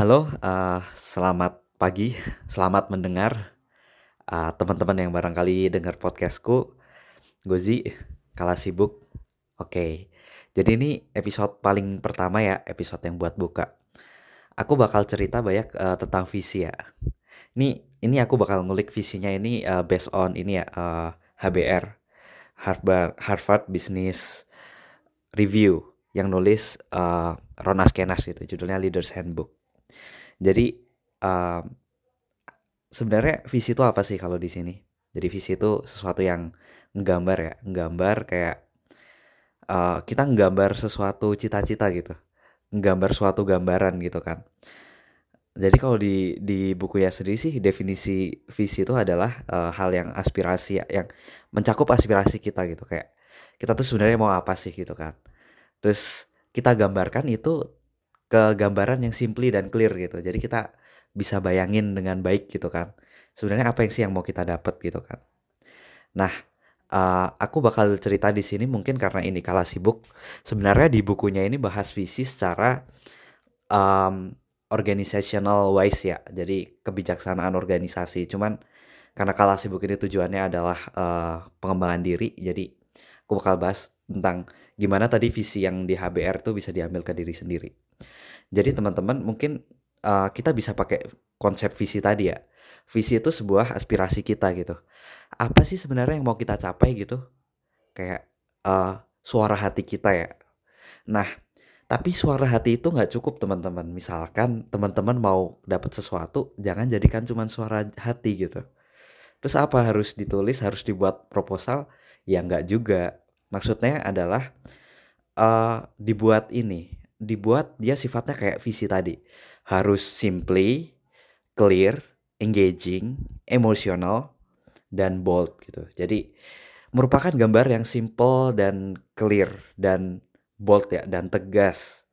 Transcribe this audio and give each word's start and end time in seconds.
Halo, 0.00 0.32
eee, 0.32 0.80
selamat 0.96 1.60
pagi, 1.76 2.16
selamat 2.48 2.88
mendengar, 2.88 3.52
eee, 4.24 4.50
teman-teman 4.56 4.96
yang 4.96 5.12
barangkali 5.12 5.68
dengar 5.68 6.00
podcastku, 6.00 6.72
Gozi, 7.44 7.84
kala 8.32 8.56
sibuk. 8.56 9.12
Oke, 9.60 10.08
jadi 10.56 10.80
ini 10.80 11.04
episode 11.12 11.60
paling 11.60 12.00
pertama 12.00 12.40
ya, 12.40 12.64
episode 12.64 13.04
yang 13.04 13.20
buat 13.20 13.36
buka. 13.36 13.76
Aku 14.56 14.72
bakal 14.80 15.04
cerita 15.04 15.44
banyak, 15.44 15.68
eee, 15.68 15.96
tentang 16.00 16.24
visi 16.24 16.64
ya. 16.64 16.72
Ini 17.60 18.00
ini 18.00 18.16
aku 18.24 18.40
bakal 18.40 18.64
ngulik 18.64 18.88
visinya 18.88 19.28
ini, 19.28 19.68
eee, 19.68 19.84
based 19.84 20.08
on 20.16 20.32
ini 20.32 20.64
ya, 20.64 20.66
eee, 20.80 21.08
HBR, 21.44 22.00
Harvard 22.64 23.20
Harvard 23.20 23.68
Business 23.68 24.48
Review 25.36 25.92
yang 26.16 26.32
nulis, 26.32 26.80
eee, 26.88 27.36
Ron 27.60 27.84
Askenas 27.84 28.24
gitu, 28.24 28.48
judulnya 28.48 28.80
Leaders 28.80 29.12
Handbook. 29.12 29.59
Jadi, 30.40 30.66
mmm, 31.22 31.62
sebenarnya 32.90 33.36
visi 33.52 33.70
itu 33.74 33.82
apa 33.90 34.02
sih 34.08 34.18
kalau 34.22 34.38
di 34.44 34.50
sini? 34.50 34.74
Jadi 35.14 35.26
visi 35.34 35.50
itu 35.58 35.70
sesuatu 35.90 36.22
yang 36.22 36.54
nggambar 36.96 37.38
ya, 37.48 37.54
nggambar 37.66 38.16
kayak, 38.30 38.56
eee, 39.68 39.98
kita 40.08 40.22
nggambar 40.32 40.70
sesuatu 40.76 41.28
cita-cita 41.40 41.86
gitu, 41.96 42.14
nggambar 42.76 43.10
suatu 43.18 43.42
gambaran 43.50 43.94
gitu 44.06 44.20
kan. 44.24 44.38
Jadi 45.50 45.76
kalau 45.82 45.98
di 45.98 46.38
di 46.38 46.72
bukunya 46.78 47.10
sendiri 47.10 47.34
sih 47.36 47.52
definisi 47.58 48.30
visi 48.46 48.86
itu 48.86 48.94
adalah, 48.94 49.42
eee, 49.50 49.70
hal 49.78 49.90
yang 49.92 50.08
aspirasi 50.14 50.78
ya, 50.80 50.84
yang 50.88 51.06
mencakup 51.50 51.90
aspirasi 51.90 52.38
kita 52.38 52.64
gitu, 52.70 52.86
kayak 52.86 53.10
kita 53.58 53.74
tuh 53.74 53.82
sebenarnya 53.86 54.16
mau 54.20 54.30
apa 54.30 54.54
sih 54.54 54.70
gitu 54.72 54.94
kan. 54.94 55.12
Terus 55.82 56.30
kita 56.54 56.74
gambarkan 56.78 57.26
itu 57.30 57.66
ke 58.32 58.54
gambaran 58.60 59.02
yang 59.06 59.14
simply 59.16 59.50
dan 59.54 59.68
clear 59.74 59.92
gitu. 59.98 60.22
Jadi 60.22 60.38
kita 60.42 60.60
bisa 61.12 61.42
bayangin 61.42 61.92
dengan 61.98 62.22
baik 62.26 62.48
gitu 62.54 62.68
kan. 62.72 62.94
Sebenarnya 63.36 63.66
apa 63.74 63.80
yang 63.86 63.92
sih 63.94 64.02
yang 64.06 64.12
mau 64.16 64.24
kita 64.26 64.42
dapat 64.46 64.74
gitu 64.82 65.00
kan. 65.04 65.18
Nah, 66.18 66.32
eee, 66.90 67.26
aku 67.38 67.58
bakal 67.64 67.94
cerita 68.02 68.30
di 68.34 68.42
sini 68.44 68.64
mungkin 68.68 68.96
karena 68.98 69.22
ini 69.24 69.40
kala 69.44 69.62
sibuk. 69.66 70.06
Sebenarnya 70.46 70.88
di 70.92 71.00
bukunya 71.06 71.42
ini 71.46 71.56
bahas 71.60 71.90
visi 71.94 72.22
secara, 72.26 72.82
mmm, 73.70 74.36
organizational 74.70 75.74
wise 75.74 76.02
ya, 76.14 76.18
jadi 76.30 76.78
kebijaksanaan 76.86 77.54
organisasi. 77.58 78.26
Cuman 78.30 78.58
karena 79.16 79.34
kala 79.36 79.56
sibuk 79.60 79.82
ini 79.86 79.96
tujuannya 80.00 80.42
adalah, 80.50 80.78
eee, 80.94 81.36
pengembangan 81.62 82.02
diri, 82.04 82.28
jadi 82.38 82.66
aku 83.26 83.32
bakal 83.40 83.56
bahas 83.62 83.90
tentang 84.10 84.46
gimana 84.78 85.06
tadi 85.10 85.28
visi 85.32 85.64
yang 85.66 85.86
di 85.88 85.94
HBR 85.98 86.38
tuh 86.44 86.54
bisa 86.58 86.70
diambil 86.74 87.02
ke 87.06 87.12
diri 87.16 87.34
sendiri. 87.36 87.89
Jadi 88.50 88.70
teman-teman 88.76 89.22
mungkin, 89.22 89.62
eee, 90.02 90.28
kita 90.34 90.50
bisa 90.54 90.74
pakai 90.74 91.02
konsep 91.40 91.72
visi 91.74 92.02
tadi 92.02 92.30
ya. 92.30 92.38
Visi 92.90 93.16
itu 93.18 93.30
sebuah 93.30 93.74
aspirasi 93.78 94.20
kita 94.26 94.50
gitu. 94.58 94.74
Apa 95.38 95.62
sih 95.66 95.78
sebenarnya 95.80 96.18
yang 96.20 96.26
mau 96.26 96.36
kita 96.38 96.58
capai 96.58 96.94
gitu? 96.98 97.18
Kayak, 97.96 98.28
eee, 98.66 98.94
suara 99.22 99.56
hati 99.58 99.82
kita 99.86 100.10
ya. 100.16 100.28
Nah, 101.10 101.26
tapi 101.90 102.10
suara 102.14 102.46
hati 102.48 102.78
itu 102.80 102.88
nggak 102.92 103.10
cukup 103.18 103.38
teman-teman. 103.42 103.86
Misalkan 103.90 104.66
teman-teman 104.70 105.18
mau 105.20 105.58
dapat 105.66 105.92
sesuatu, 105.96 106.54
jangan 106.60 106.86
jadikan 106.90 107.24
cuman 107.26 107.48
suara 107.50 107.84
hati 107.98 108.32
gitu. 108.48 108.62
Terus 109.42 109.54
apa, 109.56 109.84
harus 109.86 110.12
ditulis, 110.16 110.60
harus 110.64 110.82
dibuat 110.84 111.28
proposal? 111.32 111.88
Ya 112.28 112.40
nggak 112.44 112.64
juga. 112.68 113.20
Maksudnya 113.52 114.02
adalah, 114.04 114.52
eee, 115.38 115.76
dibuat 116.00 116.50
ini, 116.54 116.90
dibuat 117.20 117.76
dia 117.76 117.94
sifatnya 117.94 118.34
kayak 118.34 118.58
visi 118.64 118.88
tadi. 118.88 119.14
Harus 119.68 120.02
simply, 120.02 120.96
clear, 121.54 122.00
engaging, 122.40 123.20
emosional, 123.46 124.32
dan 124.90 125.22
bold 125.22 125.60
gitu. 125.62 125.86
Jadi 125.94 126.32
merupakan 126.90 127.30
gambar 127.30 127.66
yang 127.70 127.84
simple 127.86 128.50
dan 128.56 128.98
clear 129.14 129.52
dan 129.78 130.24
bold 130.58 130.90
ya, 130.90 131.06
dan 131.06 131.30
tegas, 131.30 132.08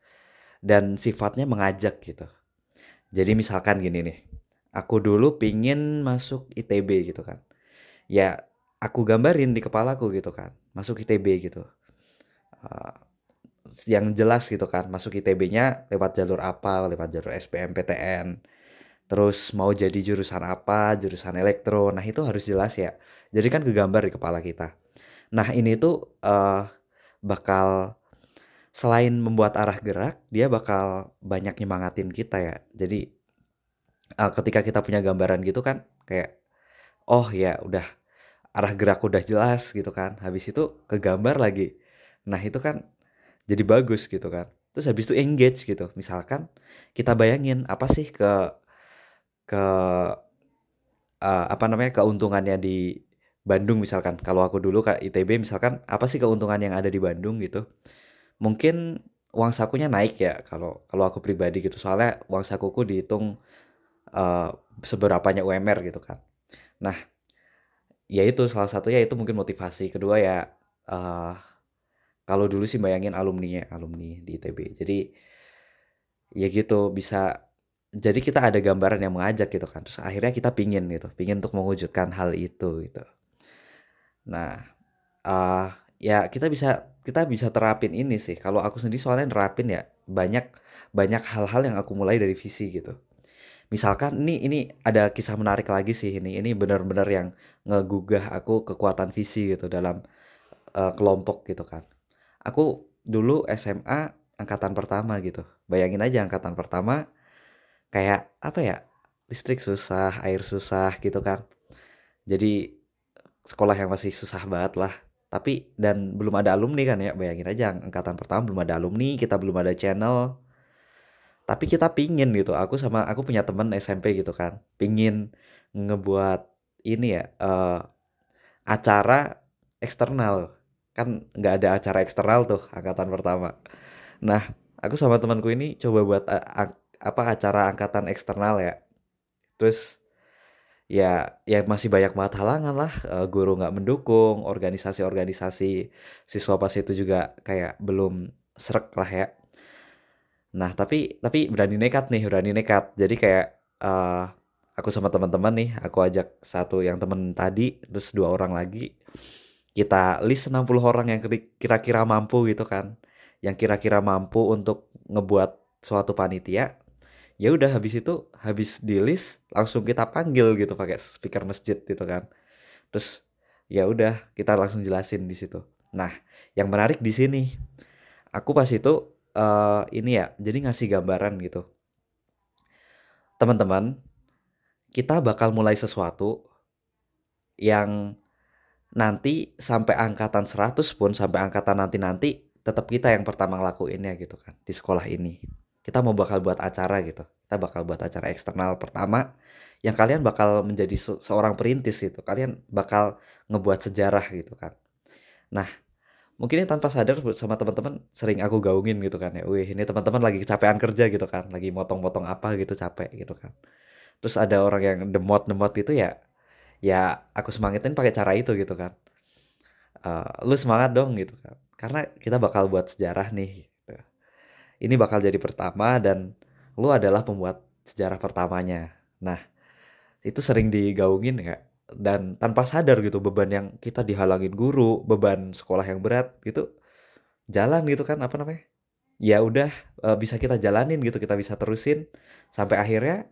dan 0.62 1.00
sifatnya 1.00 1.50
mengajak 1.50 2.00
gitu. 2.04 2.28
Jadi 3.12 3.34
misalkan 3.34 3.80
gini 3.82 4.04
nih, 4.04 4.18
aku 4.76 5.00
dulu 5.02 5.40
pingin 5.40 6.04
masuk 6.04 6.52
ITB 6.54 7.10
gitu 7.10 7.24
kan. 7.24 7.40
Ya 8.12 8.46
aku 8.84 9.04
gambarin 9.08 9.56
di 9.56 9.62
kepalaku 9.64 10.12
gitu 10.14 10.32
kan, 10.36 10.54
masuk 10.78 11.02
ITB 11.04 11.50
gitu. 11.50 11.64
Eee, 12.64 12.94
yang 13.90 14.12
jelas 14.18 14.48
gitu 14.52 14.66
kan, 14.70 14.88
masuk 14.92 15.18
ITB-nya 15.20 15.88
lewat 15.92 16.18
jalur 16.20 16.40
apa, 16.44 16.88
lewat 16.92 17.10
jalur 17.14 17.32
SBMPTN, 17.36 18.28
terus 19.10 19.52
mau 19.58 19.72
jadi 19.76 19.96
jurusan 20.04 20.44
apa, 20.46 20.96
jurusan 21.00 21.36
elektro, 21.40 21.92
nah 21.96 22.04
itu 22.06 22.22
harus 22.26 22.44
jelas 22.48 22.76
ya. 22.80 22.96
Jadi 23.36 23.48
kan 23.54 23.62
kegambar 23.68 24.08
di 24.08 24.12
kepala 24.16 24.40
kita. 24.44 24.74
Nah 25.36 25.50
ini 25.56 25.76
tuh, 25.80 26.08
eee, 26.24 26.62
bakal 27.26 27.98
selain 28.76 29.14
membuat 29.20 29.58
arah 29.60 29.78
gerak, 29.82 30.22
dia 30.34 30.48
bakal 30.52 31.12
banyak 31.24 31.58
nyemangatin 31.62 32.10
kita 32.14 32.38
ya. 32.42 32.56
Jadi, 32.76 33.10
eee, 34.18 34.32
ketika 34.38 34.60
kita 34.66 34.80
punya 34.86 35.00
gambaran 35.04 35.42
gitu 35.46 35.62
kan, 35.66 35.84
kayak, 36.08 36.38
oh 37.10 37.30
ya 37.34 37.60
udah 37.64 37.86
arah 38.56 38.74
gerak 38.78 39.02
udah 39.06 39.22
jelas 39.24 39.72
gitu 39.76 39.90
kan, 39.96 40.18
habis 40.24 40.50
itu 40.52 40.64
kegambar 40.92 41.38
lagi. 41.42 41.78
Nah 42.30 42.40
itu 42.42 42.60
kan 42.64 42.86
jadi 43.50 43.64
bagus 43.66 44.08
gitu 44.12 44.28
kan. 44.32 44.48
Terus 44.76 44.86
habis 44.92 45.06
itu 45.10 45.16
engage 45.18 45.66
gitu. 45.68 45.90
Misalkan 45.98 46.48
kita 46.98 47.16
bayangin 47.18 47.66
apa 47.72 47.88
sih 47.90 48.08
ke 48.14 48.54
ke 49.50 49.64
eee, 51.22 51.46
apa 51.54 51.66
namanya, 51.70 51.92
keuntungannya 51.98 52.56
di 52.62 52.98
Bandung 53.48 53.80
misalkan. 53.82 54.20
Kalau 54.20 54.44
aku 54.46 54.60
dulu 54.60 54.84
ke 54.86 55.00
ITB 55.00 55.40
misalkan, 55.42 55.80
apa 55.88 56.06
sih 56.12 56.20
keuntungan 56.22 56.60
yang 56.60 56.76
ada 56.76 56.90
di 56.92 57.00
Bandung 57.02 57.40
gitu. 57.42 57.66
Mungkin 58.44 59.02
uang 59.36 59.54
sakunya 59.56 59.88
naik 59.92 60.18
ya 60.22 60.42
kalau 60.48 60.84
kalau 60.92 61.06
aku 61.10 61.20
pribadi 61.24 61.62
gitu. 61.66 61.78
Soalnya 61.80 62.20
uang 62.32 62.46
sakuku 62.48 62.84
dihitung, 62.88 63.38
eee, 64.14 64.50
seberapanya 64.86 65.44
UMR 65.48 65.80
gitu 65.88 66.00
kan. 66.04 66.20
Nah, 66.84 66.96
ya 68.12 68.24
itu 68.28 68.46
salah 68.52 68.70
satunya 68.72 69.00
itu 69.04 69.14
mungkin 69.20 69.36
motivasi. 69.40 69.90
Kedua 69.94 70.18
ya, 70.22 70.38
eee, 70.90 71.32
kalau 72.28 72.46
dulu 72.52 72.66
sih 72.68 72.80
bayangin 72.84 73.14
alumninya, 73.16 73.64
alumni 73.76 74.20
di 74.26 74.32
ITB. 74.38 74.60
Jadi, 74.80 74.98
ya 76.36 76.48
gitu 76.52 76.92
bisa 76.98 77.48
jadi 77.96 78.20
kita 78.28 78.40
ada 78.52 78.60
gambaran 78.62 79.02
yang 79.06 79.16
mengajak 79.18 79.48
gitu 79.52 79.68
kan. 79.70 79.82
Terus 79.86 80.00
akhirnya 80.04 80.32
kita 80.36 80.52
pingin 80.58 80.86
gitu, 80.92 81.08
pingin 81.18 81.40
untuk 81.42 81.56
mewujudkan 81.58 82.12
hal 82.18 82.36
itu 82.38 82.84
gitu. 82.86 83.04
Nah, 84.28 84.60
eee, 85.26 85.68
ya 86.02 86.20
kita 86.32 86.48
bisa 86.52 86.92
kita 87.06 87.26
bisa 87.30 87.50
terapin 87.54 87.94
ini 87.96 88.18
sih. 88.22 88.38
Kalau 88.40 88.60
aku 88.64 88.78
sendiri 88.82 89.02
soalnya 89.02 89.28
nerapin 89.32 89.70
ya, 89.72 89.84
banyak 90.10 90.46
banyak 90.96 91.24
hal-hal 91.34 91.62
yang 91.68 91.78
aku 91.80 91.94
mulai 91.98 92.18
dari 92.22 92.36
visi 92.38 92.70
gitu. 92.74 92.96
Misalkan 93.74 94.20
ini 94.24 94.44
ini 94.48 94.60
ada 94.86 95.12
kisah 95.16 95.36
menarik 95.40 95.68
lagi 95.72 95.94
sih 95.98 96.18
ini. 96.20 96.40
Ini 96.42 96.54
benar-benar 96.58 97.08
yang 97.10 97.28
ngegugah 97.68 98.32
aku 98.36 98.64
kekuatan 98.68 99.12
visi 99.16 99.54
gitu 99.56 99.68
dalam, 99.72 100.04
eee, 100.76 100.92
kelompok 100.98 101.48
gitu 101.50 101.64
kan. 101.68 101.84
Aku 102.46 102.86
dulu 103.08 103.48
SMA 103.50 104.14
angkatan 104.38 104.78
pertama 104.78 105.18
gitu. 105.24 105.42
Bayangin 105.66 106.04
aja 106.04 106.22
angkatan 106.26 106.54
pertama 106.54 107.10
kayak 107.94 108.30
apa 108.44 108.60
ya, 108.62 108.78
listrik 109.32 109.60
susah, 109.64 110.22
air 110.26 110.44
susah 110.46 110.96
gitu 111.02 111.20
kan. 111.24 111.46
Jadi 112.28 112.76
sekolah 113.48 113.76
yang 113.78 113.92
masih 113.94 114.12
susah 114.16 114.44
banget 114.50 114.78
lah. 114.80 114.94
Tapi 115.32 115.72
dan 115.76 116.16
belum 116.20 116.36
ada 116.40 116.56
alumni 116.56 116.84
kan 116.88 117.00
ya, 117.04 117.14
bayangin 117.18 117.48
aja 117.50 117.76
angkatan 117.76 118.16
pertama 118.20 118.42
belum 118.48 118.62
ada 118.66 118.76
alumni, 118.80 119.16
kita 119.20 119.36
belum 119.42 119.58
ada 119.64 119.74
channel. 119.78 120.40
Tapi 121.48 121.64
kita 121.72 121.96
pingin 121.96 122.36
gitu, 122.36 122.52
aku 122.60 122.76
sama 122.76 123.08
aku 123.08 123.24
punya 123.24 123.48
temen 123.48 123.72
SMP 123.80 124.12
gitu 124.20 124.36
kan, 124.36 124.60
pingin 124.76 125.32
ngebuat 125.72 126.44
ini 126.84 127.16
ya, 127.16 127.24
eee, 127.40 127.80
acara 128.68 129.40
eksternal. 129.80 130.57
Kan 130.98 131.30
nggak 131.38 131.54
ada 131.62 131.70
acara 131.78 132.02
eksternal 132.02 132.50
tuh 132.50 132.62
angkatan 132.74 133.14
pertama. 133.14 133.54
Nah, 134.26 134.42
aku 134.82 134.98
sama 134.98 135.22
temanku 135.22 135.54
ini 135.54 135.78
coba 135.78 136.02
buat, 136.02 136.24
ak 136.30 136.74
apa, 136.98 137.24
acara 137.38 137.70
angkatan 137.70 138.10
eksternal 138.10 138.58
ya. 138.58 138.82
Terus 139.62 140.02
ya 140.92 141.40
ya 141.50 141.64
masih 141.68 141.90
banyak 141.94 142.14
banget 142.18 142.36
halangan 142.42 142.76
lah, 142.78 142.94
eee, 143.08 143.26
guru 143.32 143.58
nggak 143.60 143.76
mendukung, 143.78 144.44
organisasi-organisasi 144.48 145.92
siswa 146.30 146.56
pas 146.62 146.74
itu 146.76 146.94
juga 146.98 147.34
kayak 147.48 147.78
belum 147.82 148.32
sreg 148.58 148.90
lah 148.98 149.10
ya. 149.12 149.28
Nah 150.56 150.72
tapi 150.72 151.20
tapi 151.20 151.52
berani 151.52 151.76
nekat 151.76 152.08
nih, 152.14 152.24
berani 152.28 152.52
nekat. 152.56 152.96
Jadi 152.96 153.16
kayak, 153.20 153.46
eee, 153.84 154.24
aku 154.80 154.90
sama 154.94 155.12
teman-teman 155.12 155.54
nih, 155.60 155.70
aku 155.84 156.00
ajak 156.08 156.40
satu 156.40 156.80
yang 156.86 156.96
temen 157.02 157.36
tadi, 157.36 157.78
terus 157.84 158.16
2 158.16 158.32
orang 158.32 158.56
lagi, 158.56 158.96
kita 159.78 160.26
list 160.26 160.50
60 160.50 160.66
orang 160.82 161.06
yang 161.14 161.22
kira-kira 161.62 162.02
mampu 162.02 162.50
gitu 162.50 162.66
kan. 162.66 162.98
Yang 163.46 163.62
kira-kira 163.62 164.02
mampu 164.02 164.42
untuk 164.50 164.90
ngebuat 165.06 165.62
suatu 165.86 166.18
panitia, 166.18 166.82
ya 167.38 167.54
udah 167.54 167.70
habis 167.78 168.02
itu 168.02 168.26
habis 168.42 168.82
di 168.82 168.98
list 168.98 169.46
langsung 169.54 169.86
kita 169.86 170.10
panggil 170.10 170.58
gitu 170.58 170.74
pakai 170.74 170.98
speaker 170.98 171.46
masjid 171.46 171.78
gitu 171.78 172.04
kan. 172.10 172.26
Terus 172.90 173.22
ya 173.70 173.86
udah 173.86 174.18
kita 174.34 174.58
langsung 174.58 174.82
jelasin 174.82 175.30
di 175.30 175.38
situ. 175.38 175.62
Nah 175.94 176.10
yang 176.58 176.74
menarik 176.74 176.98
di 176.98 177.14
sini 177.14 177.54
aku 178.34 178.58
pas 178.58 178.68
itu 178.74 179.14
uh, 179.38 179.86
ini 179.94 180.18
ya 180.18 180.34
jadi 180.42 180.66
ngasih 180.66 180.98
gambaran 180.98 181.38
gitu. 181.46 181.70
Teman-teman 183.38 184.02
kita 184.90 185.22
bakal 185.22 185.54
mulai 185.54 185.78
sesuatu 185.78 186.50
yang 187.62 188.18
nanti 188.96 189.52
sampai 189.60 189.98
angkatan 189.98 190.48
100 190.48 190.80
pun 190.96 191.12
sampai 191.12 191.44
angkatan 191.44 191.82
nanti-nanti 191.84 192.48
tetap 192.64 192.88
kita 192.88 193.12
yang 193.16 193.24
pertama 193.24 193.60
ngelakuinnya 193.60 194.16
gitu 194.20 194.36
kan 194.40 194.56
di 194.64 194.76
sekolah 194.76 195.08
ini. 195.08 195.40
Kita 195.84 196.04
mau 196.04 196.12
bakal 196.12 196.44
buat 196.44 196.60
acara 196.60 197.00
gitu. 197.04 197.24
Kita 197.24 197.56
bakal 197.56 197.88
buat 197.88 198.00
acara 198.04 198.28
eksternal 198.28 198.76
pertama 198.76 199.32
yang 199.80 199.96
kalian 199.96 200.20
bakal 200.20 200.68
menjadi 200.68 201.00
se 201.00 201.16
seorang 201.24 201.56
perintis 201.56 202.04
gitu. 202.04 202.20
Kalian 202.20 202.60
bakal 202.68 203.16
ngebuat 203.48 203.88
sejarah 203.88 204.24
gitu 204.36 204.60
kan. 204.60 204.76
Nah 205.48 205.68
mungkin 206.36 206.64
ini 206.64 206.68
tanpa 206.68 206.92
sadar 206.92 207.24
sama 207.34 207.56
teman-teman 207.56 208.04
sering 208.12 208.44
aku 208.44 208.60
gaungin 208.60 209.00
gitu 209.00 209.16
kan 209.16 209.32
ya. 209.32 209.48
Wih 209.48 209.64
ini 209.64 209.88
teman-teman 209.88 210.20
lagi 210.20 210.44
kecapean 210.44 210.76
kerja 210.76 211.08
gitu 211.08 211.24
kan. 211.24 211.48
Lagi 211.48 211.72
motong-motong 211.72 212.28
apa 212.28 212.60
gitu 212.60 212.76
capek 212.76 213.16
gitu 213.16 213.32
kan. 213.32 213.56
Terus 214.20 214.36
ada 214.36 214.60
orang 214.60 214.82
yang 214.84 214.98
demot-demot 215.16 215.72
gitu 215.72 215.96
ya 215.96 216.20
ya 216.84 217.28
aku 217.34 217.50
semangatin 217.54 217.98
pakai 217.98 218.14
cara 218.14 218.32
itu 218.38 218.54
gitu 218.58 218.74
kan. 218.78 218.94
Uh, 220.02 220.30
lu 220.46 220.56
semangat 220.56 220.94
dong 220.94 221.18
gitu 221.18 221.34
kan. 221.42 221.58
Karena 221.78 222.06
kita 222.18 222.38
bakal 222.42 222.70
buat 222.70 222.90
sejarah 222.90 223.34
nih 223.34 223.68
ini 224.82 224.94
bakal 224.98 225.22
jadi 225.22 225.38
pertama 225.42 225.98
dan 225.98 226.38
lu 226.78 226.94
adalah 226.94 227.26
pembuat 227.26 227.66
sejarah 227.82 228.22
pertamanya. 228.22 228.94
Nah, 229.18 229.42
itu 230.22 230.38
sering 230.44 230.70
digaungin 230.70 231.42
ya 231.42 231.58
dan 231.88 232.36
tanpa 232.36 232.68
sadar 232.68 233.00
gitu 233.00 233.24
beban 233.24 233.50
yang 233.50 233.68
kita 233.80 234.04
dihalangin 234.04 234.54
guru, 234.54 235.02
beban 235.08 235.56
sekolah 235.56 235.88
yang 235.88 236.04
berat 236.04 236.36
gitu 236.44 236.76
jalan 237.48 237.88
gitu 237.90 238.04
kan 238.06 238.20
apa 238.22 238.36
namanya? 238.38 238.62
Ya 239.18 239.42
udah 239.42 239.72
e, 240.04 240.10
bisa 240.22 240.38
kita 240.38 240.62
jalanin 240.62 241.02
gitu, 241.02 241.18
kita 241.18 241.34
bisa 241.34 241.58
terusin. 241.58 242.06
Sampai 242.54 242.78
akhirnya 242.78 243.26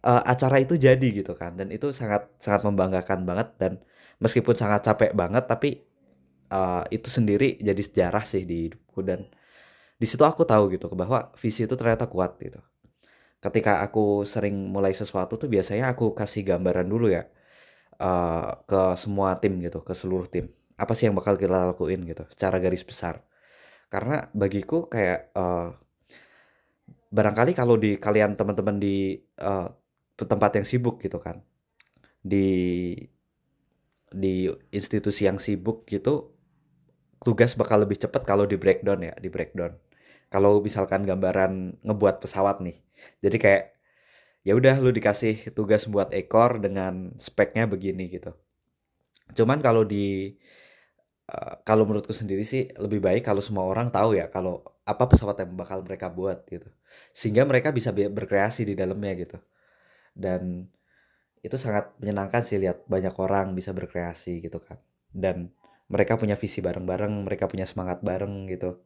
e, 0.00 0.12
acara 0.12 0.56
itu 0.60 0.74
jadi 0.76 1.08
gitu 1.12 1.32
kan. 1.36 1.56
Dan 1.56 1.72
itu 1.72 1.92
sangat 1.92 2.28
sangat 2.40 2.64
membanggakan 2.66 3.24
banget 3.28 3.48
dan 3.60 3.72
meskipun 4.20 4.54
sangat 4.56 4.84
capek 4.84 5.12
banget 5.16 5.44
tapi 5.48 5.90
uh, 6.52 6.84
itu 6.90 7.08
sendiri 7.08 7.56
jadi 7.62 7.80
sejarah 7.80 8.24
sih 8.26 8.44
di 8.44 8.68
hidupku. 8.68 9.00
Dan 9.06 9.26
di 9.96 10.06
situ 10.06 10.22
aku 10.26 10.44
tahu 10.44 10.74
gitu 10.74 10.90
bahwa 10.92 11.30
visi 11.38 11.64
itu 11.64 11.74
ternyata 11.78 12.10
kuat 12.10 12.36
gitu. 12.42 12.60
Ketika 13.40 13.80
aku 13.80 14.28
sering 14.28 14.68
mulai 14.68 14.92
sesuatu 14.92 15.40
tuh 15.40 15.48
biasanya 15.48 15.88
aku 15.96 16.12
kasih 16.12 16.44
gambaran 16.44 16.84
dulu 16.84 17.08
ya 17.08 17.24
uh, 18.00 18.60
ke 18.68 18.80
semua 19.00 19.36
tim 19.40 19.56
gitu 19.64 19.80
ke 19.80 19.96
seluruh 19.96 20.28
tim. 20.28 20.52
Apa 20.76 20.92
sih 20.96 21.08
yang 21.08 21.16
bakal 21.16 21.40
kita 21.40 21.72
lakuin 21.72 22.04
gitu 22.04 22.28
secara 22.28 22.60
garis 22.60 22.84
besar. 22.84 23.24
Karena 23.88 24.28
bagiku 24.36 24.86
kayak 24.92 25.32
uh, 25.34 25.72
barangkali 27.10 27.52
kalau 27.56 27.74
di 27.74 27.96
kalian 27.98 28.38
teman-teman 28.38 28.76
di 28.78 29.18
uh, 29.42 29.68
tempat 30.24 30.60
yang 30.60 30.66
sibuk 30.66 31.00
gitu 31.00 31.20
kan 31.20 31.44
di 32.20 32.92
di 34.10 34.50
institusi 34.74 35.24
yang 35.24 35.38
sibuk 35.38 35.86
gitu 35.86 36.34
tugas 37.22 37.54
bakal 37.54 37.84
lebih 37.84 38.00
cepat 38.00 38.26
kalau 38.26 38.44
di 38.48 38.56
breakdown 38.58 39.00
ya 39.06 39.14
di 39.16 39.28
breakdown 39.30 39.76
kalau 40.30 40.62
misalkan 40.62 41.02
gambaran 41.02 41.82
ngebuat 41.82 42.22
pesawat 42.22 42.62
nih. 42.62 42.78
Jadi 43.20 43.36
kayak 43.42 43.64
ya 44.46 44.54
udah 44.56 44.78
lu 44.78 44.94
dikasih 44.94 45.52
tugas 45.52 45.84
buat 45.90 46.14
ekor 46.14 46.62
dengan 46.62 47.12
speknya 47.18 47.66
begini 47.66 48.06
gitu. 48.08 48.32
Cuman 49.34 49.58
kalau 49.60 49.82
di 49.82 50.38
uh, 51.28 51.58
kalau 51.66 51.84
menurutku 51.84 52.14
sendiri 52.14 52.46
sih 52.46 52.70
lebih 52.78 53.02
baik 53.02 53.26
kalau 53.26 53.42
semua 53.42 53.66
orang 53.66 53.90
tahu 53.90 54.16
ya 54.16 54.30
kalau 54.30 54.62
apa 54.86 55.04
pesawat 55.10 55.36
yang 55.42 55.58
bakal 55.58 55.82
mereka 55.82 56.06
buat 56.08 56.46
gitu. 56.46 56.70
Sehingga 57.10 57.42
mereka 57.44 57.74
bisa 57.74 57.90
berkreasi 57.90 58.62
di 58.70 58.74
dalamnya 58.78 59.12
gitu. 59.18 59.38
Dan 60.14 60.68
itu 61.40 61.56
sangat 61.56 61.96
menyenangkan 62.00 62.44
sih 62.44 62.60
lihat 62.60 62.84
banyak 62.84 63.14
orang 63.16 63.56
bisa 63.56 63.72
berkreasi 63.72 64.44
gitu 64.44 64.60
kan. 64.60 64.78
Dan 65.10 65.50
mereka 65.90 66.14
punya 66.20 66.38
visi 66.38 66.62
bareng-bareng, 66.62 67.26
mereka 67.26 67.50
punya 67.50 67.66
semangat 67.66 68.04
bareng 68.04 68.46
gitu. 68.46 68.78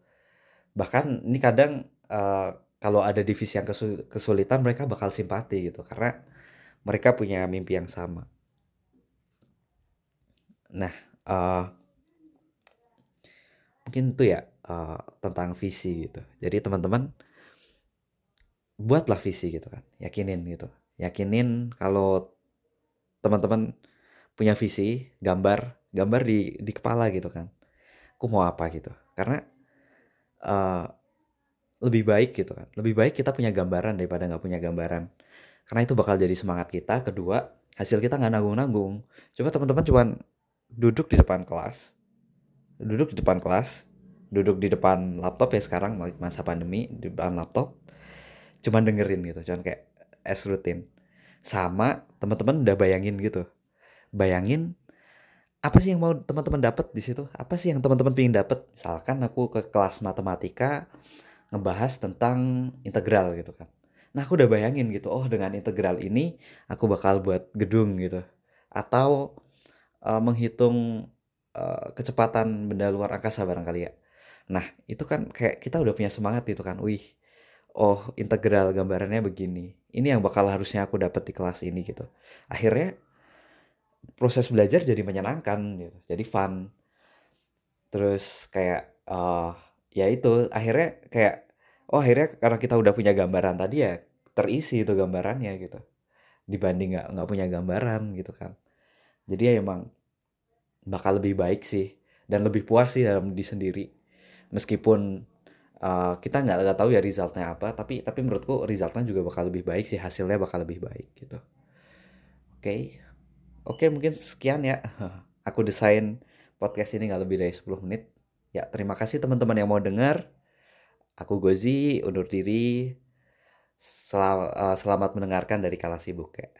Bahkan 0.72 1.26
ini 1.26 1.38
kadang 1.42 1.84
uh, 2.08 2.56
kalau 2.80 3.00
ada 3.00 3.20
divisi 3.24 3.56
yang 3.56 3.68
kesulitan 4.08 4.60
mereka 4.60 4.84
bakal 4.84 5.08
simpati 5.08 5.72
gitu 5.72 5.80
karena 5.84 6.20
mereka 6.84 7.16
punya 7.16 7.44
mimpi 7.48 7.76
yang 7.76 7.88
sama. 7.88 8.28
Nah 10.74 10.92
uh, 11.28 11.64
mungkin 13.88 14.16
itu 14.16 14.24
ya 14.32 14.44
uh, 14.68 15.00
tentang 15.20 15.56
visi 15.56 16.08
gitu. 16.08 16.20
Jadi 16.40 16.56
teman-teman 16.60 17.08
buatlah 18.74 19.18
visi 19.22 19.54
gitu 19.54 19.70
kan 19.70 19.86
yakinin 20.02 20.42
gitu 20.50 20.66
yakinin 21.00 21.74
kalau 21.76 22.34
teman-teman 23.24 23.74
punya 24.34 24.54
visi 24.58 25.10
gambar 25.22 25.78
gambar 25.94 26.20
di 26.26 26.58
di 26.58 26.72
kepala 26.74 27.08
gitu 27.14 27.30
kan. 27.30 27.50
Aku 28.18 28.26
mau 28.30 28.42
apa 28.46 28.66
gitu. 28.70 28.90
Karena 29.14 29.42
uh, 30.42 30.86
lebih 31.82 32.02
baik 32.06 32.34
gitu 32.34 32.52
kan. 32.54 32.66
Lebih 32.74 32.94
baik 32.98 33.12
kita 33.14 33.30
punya 33.30 33.54
gambaran 33.54 33.98
daripada 33.98 34.26
nggak 34.26 34.42
punya 34.42 34.58
gambaran. 34.58 35.10
Karena 35.64 35.80
itu 35.86 35.94
bakal 35.96 36.18
jadi 36.18 36.34
semangat 36.34 36.68
kita. 36.70 37.06
Kedua 37.06 37.42
hasil 37.78 37.98
kita 38.02 38.18
nggak 38.18 38.32
nanggung-nanggung. 38.34 39.06
Coba 39.34 39.48
teman-teman 39.54 39.84
cuman 39.86 40.06
duduk 40.74 41.06
di 41.06 41.16
depan 41.20 41.46
kelas 41.46 41.94
duduk 42.82 43.14
di 43.14 43.22
depan 43.22 43.38
kelas 43.38 43.86
duduk 44.34 44.58
di 44.58 44.66
depan 44.66 45.22
laptop 45.22 45.54
ya 45.54 45.62
sekarang 45.62 45.94
masa 46.18 46.42
pandemi 46.42 46.90
di 46.90 47.06
depan 47.06 47.38
laptop 47.38 47.78
cuman 48.64 48.82
dengerin 48.82 49.22
gitu. 49.30 49.52
Cuman 49.52 49.60
kayak 49.62 49.93
es 50.24 50.42
rutin 50.48 50.88
sama 51.44 52.08
teman-teman 52.18 52.64
udah 52.64 52.76
bayangin 52.76 53.20
gitu 53.20 53.44
bayangin 54.10 54.74
apa 55.64 55.80
sih 55.80 55.96
yang 55.96 56.00
mau 56.04 56.12
teman-teman 56.12 56.60
dapat 56.60 56.92
di 56.92 57.00
situ? 57.00 57.24
Apa 57.32 57.56
sih 57.56 57.72
yang 57.72 57.80
teman-teman 57.80 58.12
pengen 58.12 58.36
dapat? 58.36 58.68
Misalkan 58.76 59.16
aku 59.24 59.48
ke 59.48 59.64
kelas 59.72 60.04
matematika 60.04 60.92
ngebahas 61.48 61.96
tentang 61.96 62.68
integral 62.84 63.32
gitu 63.32 63.56
kan. 63.56 63.72
Nah, 64.12 64.28
aku 64.28 64.36
udah 64.36 64.44
bayangin 64.44 64.92
gitu, 64.92 65.08
oh 65.08 65.24
dengan 65.24 65.56
integral 65.56 65.98
ini 66.04 66.36
aku 66.68 66.84
bakal 66.84 67.24
buat 67.24 67.48
gedung 67.56 67.96
gitu. 67.96 68.20
Atau 68.68 69.40
uh, 70.04 70.20
menghitung 70.20 71.08
uh, 71.56 71.86
kecepatan 71.96 72.68
benda 72.68 72.92
luar 72.92 73.16
angkasa 73.16 73.48
barangkali 73.48 73.80
ya. 73.88 73.92
Nah, 74.52 74.68
itu 74.84 75.08
kan 75.08 75.32
kayak 75.32 75.64
kita 75.64 75.80
udah 75.80 75.96
punya 75.96 76.12
semangat 76.12 76.44
gitu 76.44 76.60
kan. 76.60 76.76
Wih, 76.84 77.02
oh 77.74 78.10
integral 78.14 78.70
gambarannya 78.70 79.20
begini. 79.22 79.74
Ini 79.94 80.18
yang 80.18 80.22
bakal 80.22 80.46
harusnya 80.50 80.86
aku 80.86 80.98
dapat 80.98 81.22
di 81.26 81.32
kelas 81.34 81.62
ini 81.62 81.86
gitu. 81.86 82.06
Akhirnya 82.50 82.98
proses 84.12 84.52
belajar 84.52 84.84
jadi 84.84 85.00
menyenangkan 85.00 85.58
gitu 85.80 85.96
jadi 86.06 86.24
fun 86.28 86.68
terus 87.88 88.46
kayak 88.52 88.92
uh, 89.08 89.56
ya 89.94 90.10
itu 90.12 90.50
akhirnya 90.52 91.00
kayak 91.08 91.48
oh 91.88 92.02
akhirnya 92.02 92.36
karena 92.36 92.58
kita 92.60 92.74
udah 92.76 92.92
punya 92.92 93.12
gambaran 93.16 93.56
tadi 93.56 93.76
ya 93.80 94.02
terisi 94.34 94.82
itu 94.82 94.92
gambarannya 94.92 95.52
gitu 95.56 95.80
dibanding 96.44 96.98
nggak 96.98 97.06
nggak 97.16 97.28
punya 97.30 97.46
gambaran 97.48 98.02
gitu 98.18 98.32
kan 98.34 98.52
jadi 99.24 99.56
ya 99.56 99.64
emang 99.64 99.88
bakal 100.84 101.16
lebih 101.16 101.38
baik 101.38 101.64
sih 101.64 101.96
dan 102.28 102.44
lebih 102.44 102.66
puas 102.68 102.92
sih 102.92 103.06
dalam 103.06 103.32
diri 103.32 103.46
sendiri 103.46 103.84
meskipun 104.52 105.24
uh, 105.80 106.20
kita 106.20 106.44
nggak 106.44 106.56
nggak 106.62 106.78
tahu 106.78 106.92
ya 106.92 107.00
resultnya 107.00 107.54
apa 107.54 107.74
tapi 107.74 108.04
tapi 108.04 108.18
menurutku 108.22 108.68
resultnya 108.68 109.02
juga 109.06 109.24
bakal 109.26 109.48
lebih 109.48 109.66
baik 109.66 109.88
sih 109.88 109.98
hasilnya 109.98 110.38
bakal 110.38 110.62
lebih 110.62 110.82
baik 110.84 111.10
gitu 111.16 111.38
oke 111.40 112.62
okay. 112.62 113.04
Oke, 113.64 113.88
mungkin 113.88 114.12
sekian 114.12 114.60
ya. 114.68 114.84
Aku 115.48 115.64
desain 115.64 116.20
podcast 116.60 116.92
ini 116.96 117.08
nggak 117.08 117.22
lebih 117.24 117.40
dari 117.40 117.52
10 117.52 117.80
menit. 117.80 118.12
Ya, 118.52 118.68
terima 118.68 118.92
kasih 118.92 119.24
teman-teman 119.24 119.56
yang 119.56 119.68
mau 119.72 119.80
dengar. 119.80 120.28
Aku 121.16 121.40
Gozi, 121.40 122.04
undur 122.04 122.28
diri. 122.28 122.92
Sel 123.74 124.20
uh, 124.54 124.76
selamat 124.78 125.16
mendengarkan 125.18 125.64
dari 125.64 125.80
Kala 125.80 125.96
Sibuk 125.96 126.36
ya. 126.36 126.52